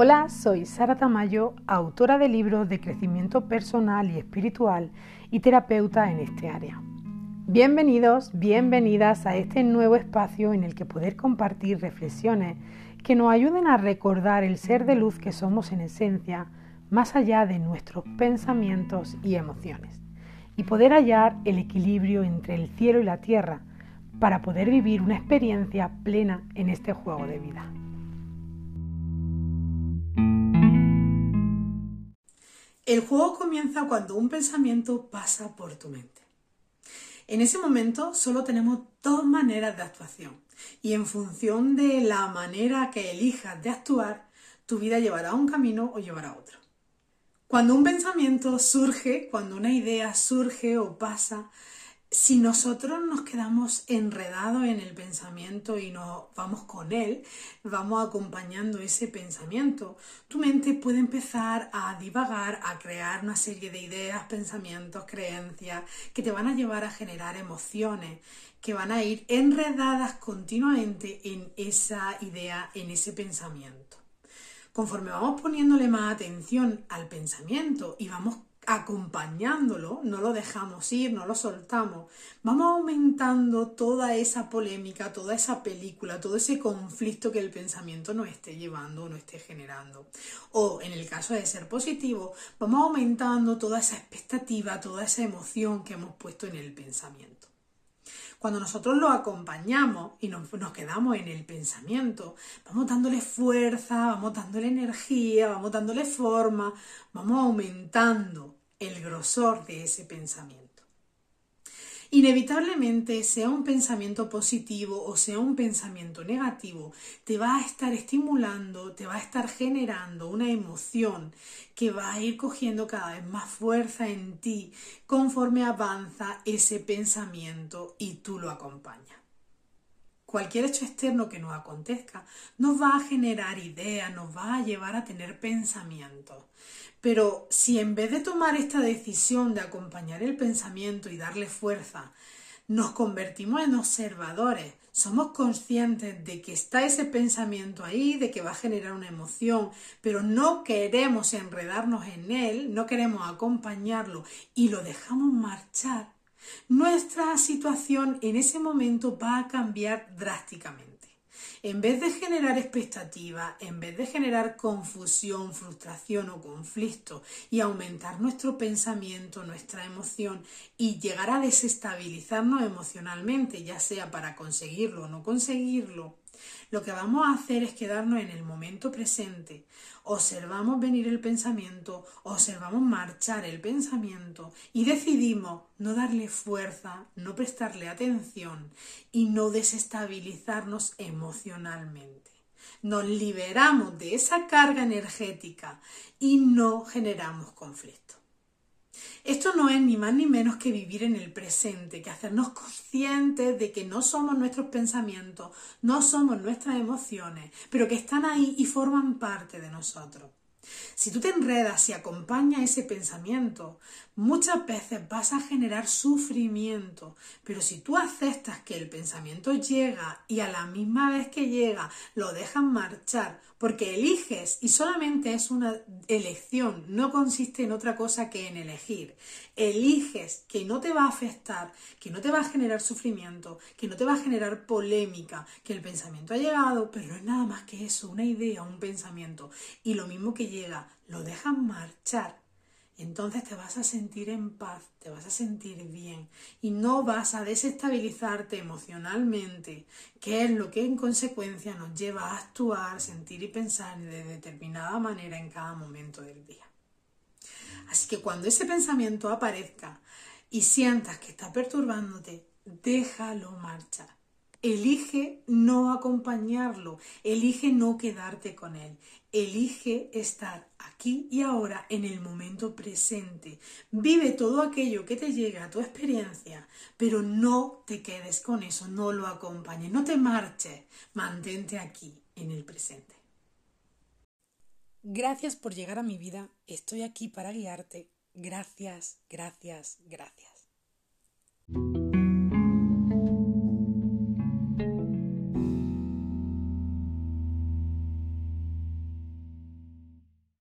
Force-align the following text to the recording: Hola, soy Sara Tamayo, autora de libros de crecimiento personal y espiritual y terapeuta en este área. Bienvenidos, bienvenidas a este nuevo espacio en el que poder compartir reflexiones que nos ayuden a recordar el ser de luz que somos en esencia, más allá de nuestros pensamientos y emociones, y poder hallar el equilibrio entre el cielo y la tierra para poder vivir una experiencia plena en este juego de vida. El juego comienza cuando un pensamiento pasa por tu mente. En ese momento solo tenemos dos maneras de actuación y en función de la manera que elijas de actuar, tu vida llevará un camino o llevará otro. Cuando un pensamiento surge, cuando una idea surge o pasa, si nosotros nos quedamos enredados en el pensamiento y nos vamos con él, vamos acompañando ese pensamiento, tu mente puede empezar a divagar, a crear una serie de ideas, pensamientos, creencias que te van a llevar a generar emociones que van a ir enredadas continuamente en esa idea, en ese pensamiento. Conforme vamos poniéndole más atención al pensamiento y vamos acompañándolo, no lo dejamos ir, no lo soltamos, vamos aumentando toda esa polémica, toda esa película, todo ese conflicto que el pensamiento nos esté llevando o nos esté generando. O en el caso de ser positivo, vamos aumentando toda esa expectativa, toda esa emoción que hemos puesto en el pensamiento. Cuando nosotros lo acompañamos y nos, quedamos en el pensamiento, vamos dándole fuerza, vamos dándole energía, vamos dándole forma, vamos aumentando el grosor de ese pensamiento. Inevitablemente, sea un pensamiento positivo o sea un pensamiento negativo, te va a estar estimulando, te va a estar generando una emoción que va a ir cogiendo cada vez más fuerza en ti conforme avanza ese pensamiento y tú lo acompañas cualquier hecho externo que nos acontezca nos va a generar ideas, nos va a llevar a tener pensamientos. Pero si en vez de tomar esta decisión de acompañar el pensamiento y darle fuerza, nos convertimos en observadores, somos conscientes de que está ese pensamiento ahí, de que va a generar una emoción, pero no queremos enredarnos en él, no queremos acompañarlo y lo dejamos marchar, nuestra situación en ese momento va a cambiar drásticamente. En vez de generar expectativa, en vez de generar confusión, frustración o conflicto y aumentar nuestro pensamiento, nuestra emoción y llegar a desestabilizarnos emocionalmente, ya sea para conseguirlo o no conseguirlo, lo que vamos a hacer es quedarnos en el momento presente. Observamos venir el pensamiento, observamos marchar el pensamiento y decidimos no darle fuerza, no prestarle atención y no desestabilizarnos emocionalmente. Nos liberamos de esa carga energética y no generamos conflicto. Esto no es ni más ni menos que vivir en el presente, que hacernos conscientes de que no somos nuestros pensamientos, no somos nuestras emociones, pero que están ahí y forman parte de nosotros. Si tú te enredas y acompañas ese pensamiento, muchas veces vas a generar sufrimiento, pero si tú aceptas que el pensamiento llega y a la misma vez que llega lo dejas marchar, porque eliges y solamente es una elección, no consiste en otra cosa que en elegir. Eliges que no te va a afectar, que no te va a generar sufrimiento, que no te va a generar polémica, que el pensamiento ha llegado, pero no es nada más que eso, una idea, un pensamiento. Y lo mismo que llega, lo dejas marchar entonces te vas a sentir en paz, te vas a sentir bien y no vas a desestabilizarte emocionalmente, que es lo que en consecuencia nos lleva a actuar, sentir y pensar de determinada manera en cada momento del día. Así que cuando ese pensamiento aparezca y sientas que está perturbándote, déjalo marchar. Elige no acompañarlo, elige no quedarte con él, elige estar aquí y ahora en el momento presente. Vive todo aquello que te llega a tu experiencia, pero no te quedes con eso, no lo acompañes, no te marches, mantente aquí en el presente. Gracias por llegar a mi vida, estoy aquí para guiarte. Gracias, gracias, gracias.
Hola, 0.00 0.28
soy 0.28 0.64
Sara 0.64 0.96
Tamayo, 0.96 1.54
autora 1.66 2.18
de 2.18 2.28
libros 2.28 2.68
de 2.68 2.78
crecimiento 2.78 3.48
personal 3.48 4.08
y 4.12 4.18
espiritual 4.18 4.92
y 5.32 5.40
terapeuta 5.40 6.12
en 6.12 6.20
este 6.20 6.48
área. 6.48 6.80
Bienvenidos, 7.48 8.30
bienvenidas 8.32 9.26
a 9.26 9.34
este 9.34 9.64
nuevo 9.64 9.96
espacio 9.96 10.52
en 10.52 10.62
el 10.62 10.76
que 10.76 10.84
poder 10.84 11.16
compartir 11.16 11.80
reflexiones 11.80 12.56
que 13.02 13.16
nos 13.16 13.32
ayuden 13.32 13.66
a 13.66 13.76
recordar 13.76 14.44
el 14.44 14.56
ser 14.56 14.86
de 14.86 14.94
luz 14.94 15.18
que 15.18 15.32
somos 15.32 15.72
en 15.72 15.80
esencia, 15.80 16.46
más 16.90 17.16
allá 17.16 17.44
de 17.44 17.58
nuestros 17.58 18.04
pensamientos 18.16 19.16
y 19.24 19.34
emociones, 19.34 20.00
y 20.54 20.62
poder 20.62 20.92
hallar 20.92 21.34
el 21.44 21.58
equilibrio 21.58 22.22
entre 22.22 22.54
el 22.54 22.68
cielo 22.68 23.00
y 23.00 23.04
la 23.04 23.20
tierra 23.20 23.62
para 24.20 24.42
poder 24.42 24.70
vivir 24.70 25.02
una 25.02 25.16
experiencia 25.16 25.90
plena 26.04 26.44
en 26.54 26.68
este 26.68 26.92
juego 26.92 27.26
de 27.26 27.40
vida. 27.40 27.64
El 32.88 33.06
juego 33.06 33.36
comienza 33.36 33.84
cuando 33.84 34.14
un 34.14 34.30
pensamiento 34.30 35.10
pasa 35.10 35.54
por 35.54 35.74
tu 35.74 35.90
mente. 35.90 36.22
En 37.26 37.42
ese 37.42 37.58
momento 37.58 38.14
solo 38.14 38.44
tenemos 38.44 38.78
dos 39.02 39.26
maneras 39.26 39.76
de 39.76 39.82
actuación 39.82 40.40
y 40.80 40.94
en 40.94 41.04
función 41.04 41.76
de 41.76 42.00
la 42.00 42.28
manera 42.28 42.90
que 42.90 43.10
elijas 43.10 43.62
de 43.62 43.68
actuar, 43.68 44.30
tu 44.64 44.78
vida 44.78 45.00
llevará 45.00 45.34
un 45.34 45.46
camino 45.46 45.92
o 45.94 45.98
llevará 45.98 46.32
otro. 46.32 46.60
Cuando 47.46 47.74
un 47.74 47.84
pensamiento 47.84 48.58
surge, 48.58 49.28
cuando 49.30 49.56
una 49.56 49.70
idea 49.70 50.14
surge 50.14 50.78
o 50.78 50.96
pasa, 50.96 51.50
si 52.10 52.38
nosotros 52.38 53.00
nos 53.04 53.20
quedamos 53.20 53.84
enredados 53.86 54.64
en 54.64 54.80
el 54.80 54.94
pensamiento 54.94 55.78
y 55.78 55.90
nos 55.90 56.24
vamos 56.34 56.62
con 56.62 56.92
él, 56.92 57.22
vamos 57.64 58.06
acompañando 58.06 58.78
ese 58.78 59.08
pensamiento, 59.08 59.96
tu 60.26 60.38
mente 60.38 60.72
puede 60.72 60.98
empezar 60.98 61.68
a 61.72 61.98
divagar, 61.98 62.60
a 62.64 62.78
crear 62.78 63.22
una 63.22 63.36
serie 63.36 63.70
de 63.70 63.82
ideas, 63.82 64.24
pensamientos, 64.24 65.04
creencias 65.06 65.84
que 66.14 66.22
te 66.22 66.30
van 66.30 66.46
a 66.46 66.54
llevar 66.54 66.84
a 66.84 66.90
generar 66.90 67.36
emociones 67.36 68.20
que 68.60 68.74
van 68.74 68.90
a 68.90 69.04
ir 69.04 69.24
enredadas 69.28 70.14
continuamente 70.14 71.20
en 71.24 71.52
esa 71.56 72.16
idea, 72.22 72.70
en 72.74 72.90
ese 72.90 73.12
pensamiento. 73.12 73.98
Conforme 74.72 75.10
vamos 75.10 75.40
poniéndole 75.40 75.88
más 75.88 76.14
atención 76.14 76.84
al 76.88 77.08
pensamiento 77.08 77.96
y 77.98 78.08
vamos 78.08 78.38
acompañándolo, 78.70 80.02
no 80.04 80.20
lo 80.20 80.34
dejamos 80.34 80.92
ir, 80.92 81.10
no 81.14 81.24
lo 81.24 81.34
soltamos, 81.34 82.12
vamos 82.42 82.66
aumentando 82.66 83.68
toda 83.68 84.14
esa 84.14 84.50
polémica, 84.50 85.10
toda 85.10 85.34
esa 85.34 85.62
película, 85.62 86.20
todo 86.20 86.36
ese 86.36 86.58
conflicto 86.58 87.32
que 87.32 87.38
el 87.38 87.50
pensamiento 87.50 88.12
nos 88.12 88.28
esté 88.28 88.58
llevando 88.58 89.04
o 89.04 89.08
nos 89.08 89.20
esté 89.20 89.38
generando. 89.38 90.06
O 90.52 90.82
en 90.82 90.92
el 90.92 91.08
caso 91.08 91.32
de 91.32 91.46
ser 91.46 91.66
positivo, 91.66 92.34
vamos 92.58 92.82
aumentando 92.82 93.56
toda 93.56 93.78
esa 93.78 93.96
expectativa, 93.96 94.80
toda 94.80 95.04
esa 95.04 95.22
emoción 95.22 95.82
que 95.82 95.94
hemos 95.94 96.14
puesto 96.16 96.46
en 96.46 96.56
el 96.56 96.74
pensamiento. 96.74 97.48
Cuando 98.38 98.60
nosotros 98.60 98.98
lo 98.98 99.08
acompañamos 99.08 100.12
y 100.20 100.28
nos, 100.28 100.46
quedamos 100.74 101.16
en 101.16 101.28
el 101.28 101.44
pensamiento, 101.46 102.36
vamos 102.66 102.86
dándole 102.86 103.22
fuerza, 103.22 104.08
vamos 104.08 104.34
dándole 104.34 104.68
energía, 104.68 105.48
vamos 105.48 105.72
dándole 105.72 106.04
forma, 106.04 106.74
vamos 107.14 107.38
aumentando 107.38 108.57
el 108.78 109.02
grosor 109.02 109.66
de 109.66 109.84
ese 109.84 110.04
pensamiento. 110.04 110.68
Inevitablemente, 112.10 113.22
sea 113.22 113.50
un 113.50 113.64
pensamiento 113.64 114.30
positivo 114.30 115.04
o 115.04 115.16
sea 115.18 115.38
un 115.38 115.56
pensamiento 115.56 116.24
negativo, 116.24 116.92
te 117.24 117.36
va 117.36 117.58
a 117.58 117.60
estar 117.60 117.92
estimulando, 117.92 118.92
te 118.92 119.06
va 119.06 119.16
a 119.16 119.20
estar 119.20 119.46
generando 119.46 120.28
una 120.28 120.50
emoción 120.50 121.34
que 121.74 121.90
va 121.90 122.14
a 122.14 122.20
ir 122.20 122.38
cogiendo 122.38 122.86
cada 122.86 123.12
vez 123.12 123.26
más 123.26 123.50
fuerza 123.50 124.08
en 124.08 124.38
ti 124.38 124.72
conforme 125.06 125.64
avanza 125.64 126.40
ese 126.46 126.80
pensamiento 126.80 127.94
y 127.98 128.14
tú 128.14 128.38
lo 128.38 128.50
acompañas 128.50 129.18
cualquier 130.28 130.66
hecho 130.66 130.84
externo 130.84 131.30
que 131.30 131.38
nos 131.38 131.54
acontezca 131.54 132.26
nos 132.58 132.78
va 132.78 132.96
a 132.96 133.00
generar 133.00 133.58
ideas, 133.58 134.12
nos 134.12 134.36
va 134.36 134.56
a 134.56 134.62
llevar 134.62 134.94
a 134.94 135.04
tener 135.04 135.40
pensamientos. 135.40 136.44
Pero 137.00 137.46
si 137.48 137.78
en 137.78 137.94
vez 137.94 138.10
de 138.10 138.20
tomar 138.20 138.54
esta 138.54 138.80
decisión 138.80 139.54
de 139.54 139.62
acompañar 139.62 140.22
el 140.22 140.36
pensamiento 140.36 141.08
y 141.08 141.16
darle 141.16 141.46
fuerza, 141.46 142.12
nos 142.66 142.90
convertimos 142.90 143.62
en 143.62 143.74
observadores, 143.74 144.74
somos 144.92 145.28
conscientes 145.28 146.22
de 146.22 146.42
que 146.42 146.52
está 146.52 146.84
ese 146.84 147.06
pensamiento 147.06 147.82
ahí, 147.82 148.18
de 148.18 148.30
que 148.30 148.42
va 148.42 148.50
a 148.50 148.54
generar 148.54 148.92
una 148.92 149.08
emoción, 149.08 149.70
pero 150.02 150.22
no 150.22 150.62
queremos 150.62 151.32
enredarnos 151.32 152.06
en 152.06 152.30
él, 152.30 152.74
no 152.74 152.84
queremos 152.84 153.26
acompañarlo 153.26 154.24
y 154.54 154.68
lo 154.68 154.82
dejamos 154.82 155.32
marchar, 155.32 156.17
nuestra 156.68 157.36
situación 157.38 158.18
en 158.22 158.36
ese 158.36 158.58
momento 158.58 159.18
va 159.18 159.38
a 159.38 159.48
cambiar 159.48 160.14
drásticamente. 160.16 160.98
En 161.62 161.80
vez 161.80 162.00
de 162.00 162.10
generar 162.10 162.56
expectativa, 162.56 163.56
en 163.60 163.80
vez 163.80 163.96
de 163.96 164.06
generar 164.06 164.56
confusión, 164.56 165.52
frustración 165.52 166.30
o 166.30 166.40
conflicto 166.40 167.22
y 167.50 167.60
aumentar 167.60 168.20
nuestro 168.20 168.56
pensamiento, 168.56 169.42
nuestra 169.42 169.84
emoción 169.84 170.44
y 170.76 171.00
llegar 171.00 171.30
a 171.30 171.40
desestabilizarnos 171.40 172.62
emocionalmente, 172.62 173.64
ya 173.64 173.80
sea 173.80 174.10
para 174.10 174.36
conseguirlo 174.36 175.04
o 175.04 175.08
no 175.08 175.22
conseguirlo, 175.24 176.16
lo 176.70 176.82
que 176.82 176.92
vamos 176.92 177.26
a 177.26 177.32
hacer 177.32 177.62
es 177.62 177.72
quedarnos 177.74 178.20
en 178.20 178.30
el 178.30 178.44
momento 178.44 178.90
presente. 178.90 179.66
Observamos 180.04 180.80
venir 180.80 181.08
el 181.08 181.20
pensamiento, 181.20 182.04
observamos 182.22 182.80
marchar 182.80 183.44
el 183.44 183.60
pensamiento 183.60 184.52
y 184.72 184.84
decidimos 184.84 185.62
no 185.78 185.94
darle 185.94 186.28
fuerza, 186.28 187.06
no 187.16 187.34
prestarle 187.34 187.88
atención 187.88 188.70
y 189.12 189.26
no 189.26 189.50
desestabilizarnos 189.50 190.94
emocionalmente. 190.98 192.30
Nos 192.82 193.04
liberamos 193.04 193.98
de 193.98 194.14
esa 194.14 194.46
carga 194.46 194.82
energética 194.82 195.80
y 196.18 196.38
no 196.38 196.84
generamos 196.84 197.52
conflicto. 197.52 198.14
Esto 199.24 199.54
no 199.54 199.68
es 199.68 199.80
ni 199.80 199.96
más 199.96 200.14
ni 200.14 200.26
menos 200.26 200.56
que 200.56 200.72
vivir 200.72 201.02
en 201.02 201.16
el 201.16 201.32
presente, 201.32 202.02
que 202.02 202.10
hacernos 202.10 202.50
conscientes 202.50 203.58
de 203.58 203.72
que 203.72 203.84
no 203.84 204.02
somos 204.02 204.38
nuestros 204.38 204.66
pensamientos, 204.66 205.50
no 205.82 206.02
somos 206.02 206.40
nuestras 206.40 206.76
emociones, 206.76 207.52
pero 207.70 207.88
que 207.88 207.94
están 207.94 208.24
ahí 208.24 208.54
y 208.58 208.64
forman 208.66 209.18
parte 209.18 209.60
de 209.60 209.70
nosotros. 209.70 210.37
Si 210.94 211.10
tú 211.10 211.20
te 211.20 211.30
enredas 211.30 211.88
y 211.88 211.92
acompañas 211.92 212.62
ese 212.62 212.82
pensamiento, 212.82 213.78
muchas 214.16 214.66
veces 214.66 215.08
vas 215.08 215.32
a 215.32 215.40
generar 215.40 215.86
sufrimiento, 215.86 217.14
pero 217.44 217.60
si 217.60 217.78
tú 217.78 217.96
aceptas 217.96 218.60
que 218.60 218.76
el 218.76 218.88
pensamiento 218.88 219.52
llega 219.54 220.24
y 220.26 220.40
a 220.40 220.50
la 220.50 220.66
misma 220.66 221.10
vez 221.10 221.28
que 221.28 221.48
llega 221.48 221.90
lo 222.14 222.32
dejas 222.32 222.64
marchar, 222.64 223.40
porque 223.58 223.96
eliges 223.96 224.58
y 224.60 224.68
solamente 224.68 225.34
es 225.34 225.50
una 225.50 225.76
elección, 226.06 226.84
no 226.88 227.10
consiste 227.10 227.64
en 227.64 227.72
otra 227.72 227.96
cosa 227.96 228.30
que 228.30 228.46
en 228.46 228.56
elegir. 228.56 229.16
Eliges 229.56 230.44
que 230.46 230.64
no 230.64 230.80
te 230.80 230.92
va 230.92 231.04
a 231.04 231.08
afectar, 231.08 231.72
que 231.98 232.10
no 232.10 232.20
te 232.20 232.30
va 232.30 232.40
a 232.40 232.44
generar 232.44 232.80
sufrimiento, 232.80 233.58
que 233.76 233.88
no 233.88 233.96
te 233.96 234.04
va 234.04 234.14
a 234.14 234.18
generar 234.18 234.64
polémica, 234.64 235.44
que 235.64 235.72
el 235.72 235.82
pensamiento 235.82 236.34
ha 236.34 236.38
llegado, 236.38 236.90
pero 236.92 237.08
no 237.08 237.16
es 237.16 237.24
nada 237.24 237.44
más 237.44 237.62
que 237.64 237.84
eso, 237.84 238.10
una 238.10 238.24
idea, 238.24 238.62
un 238.62 238.78
pensamiento. 238.78 239.50
Y 239.82 239.94
lo 239.94 240.06
mismo 240.06 240.34
que 240.34 240.46
llega, 240.60 240.88
lo 241.08 241.22
dejas 241.22 241.56
marchar 241.56 242.38
entonces 242.98 243.44
te 243.44 243.54
vas 243.54 243.78
a 243.78 243.84
sentir 243.84 244.28
en 244.28 244.50
paz, 244.50 244.82
te 244.98 245.08
vas 245.08 245.24
a 245.24 245.30
sentir 245.30 245.84
bien 245.86 246.28
y 246.60 246.72
no 246.72 247.04
vas 247.04 247.34
a 247.34 247.44
desestabilizarte 247.44 248.58
emocionalmente, 248.58 249.86
que 250.20 250.42
es 250.42 250.50
lo 250.50 250.68
que 250.72 250.84
en 250.84 250.96
consecuencia 250.96 251.76
nos 251.76 251.96
lleva 251.96 252.22
a 252.22 252.38
actuar, 252.38 253.00
sentir 253.00 253.40
y 253.44 253.48
pensar 253.48 253.96
de 254.00 254.24
determinada 254.24 254.98
manera 254.98 255.38
en 255.38 255.48
cada 255.48 255.74
momento 255.74 256.22
del 256.22 256.44
día. 256.44 256.64
Así 257.88 258.08
que 258.08 258.20
cuando 258.20 258.48
ese 258.48 258.66
pensamiento 258.66 259.28
aparezca 259.28 260.00
y 260.50 260.62
sientas 260.62 261.18
que 261.18 261.30
está 261.30 261.52
perturbándote, 261.52 262.48
déjalo 262.64 263.52
marchar. 263.52 264.17
Elige 264.62 265.44
no 265.46 265.92
acompañarlo, 265.92 266.98
elige 267.22 267.70
no 267.72 267.96
quedarte 267.96 268.56
con 268.56 268.74
él, 268.74 268.98
elige 269.30 270.10
estar 270.12 270.68
aquí 270.78 271.28
y 271.30 271.42
ahora 271.42 271.86
en 271.90 272.04
el 272.04 272.20
momento 272.20 272.74
presente. 272.74 273.60
Vive 273.92 274.32
todo 274.32 274.62
aquello 274.62 275.04
que 275.04 275.14
te 275.14 275.32
llega 275.32 275.64
a 275.64 275.70
tu 275.70 275.80
experiencia, 275.80 276.66
pero 276.96 277.22
no 277.22 277.84
te 277.86 278.02
quedes 278.02 278.40
con 278.40 278.64
eso, 278.64 278.88
no 278.88 279.12
lo 279.12 279.28
acompañes, 279.28 279.92
no 279.92 280.02
te 280.02 280.16
marches, 280.16 280.82
mantente 281.14 281.78
aquí 281.78 282.20
en 282.34 282.50
el 282.50 282.64
presente. 282.64 283.14
Gracias 285.04 285.54
por 285.54 285.72
llegar 285.72 285.98
a 286.00 286.02
mi 286.02 286.18
vida, 286.18 286.50
estoy 286.66 287.02
aquí 287.02 287.28
para 287.28 287.52
guiarte. 287.52 288.10
Gracias, 288.34 289.18
gracias, 289.28 289.98
gracias. 290.06 290.47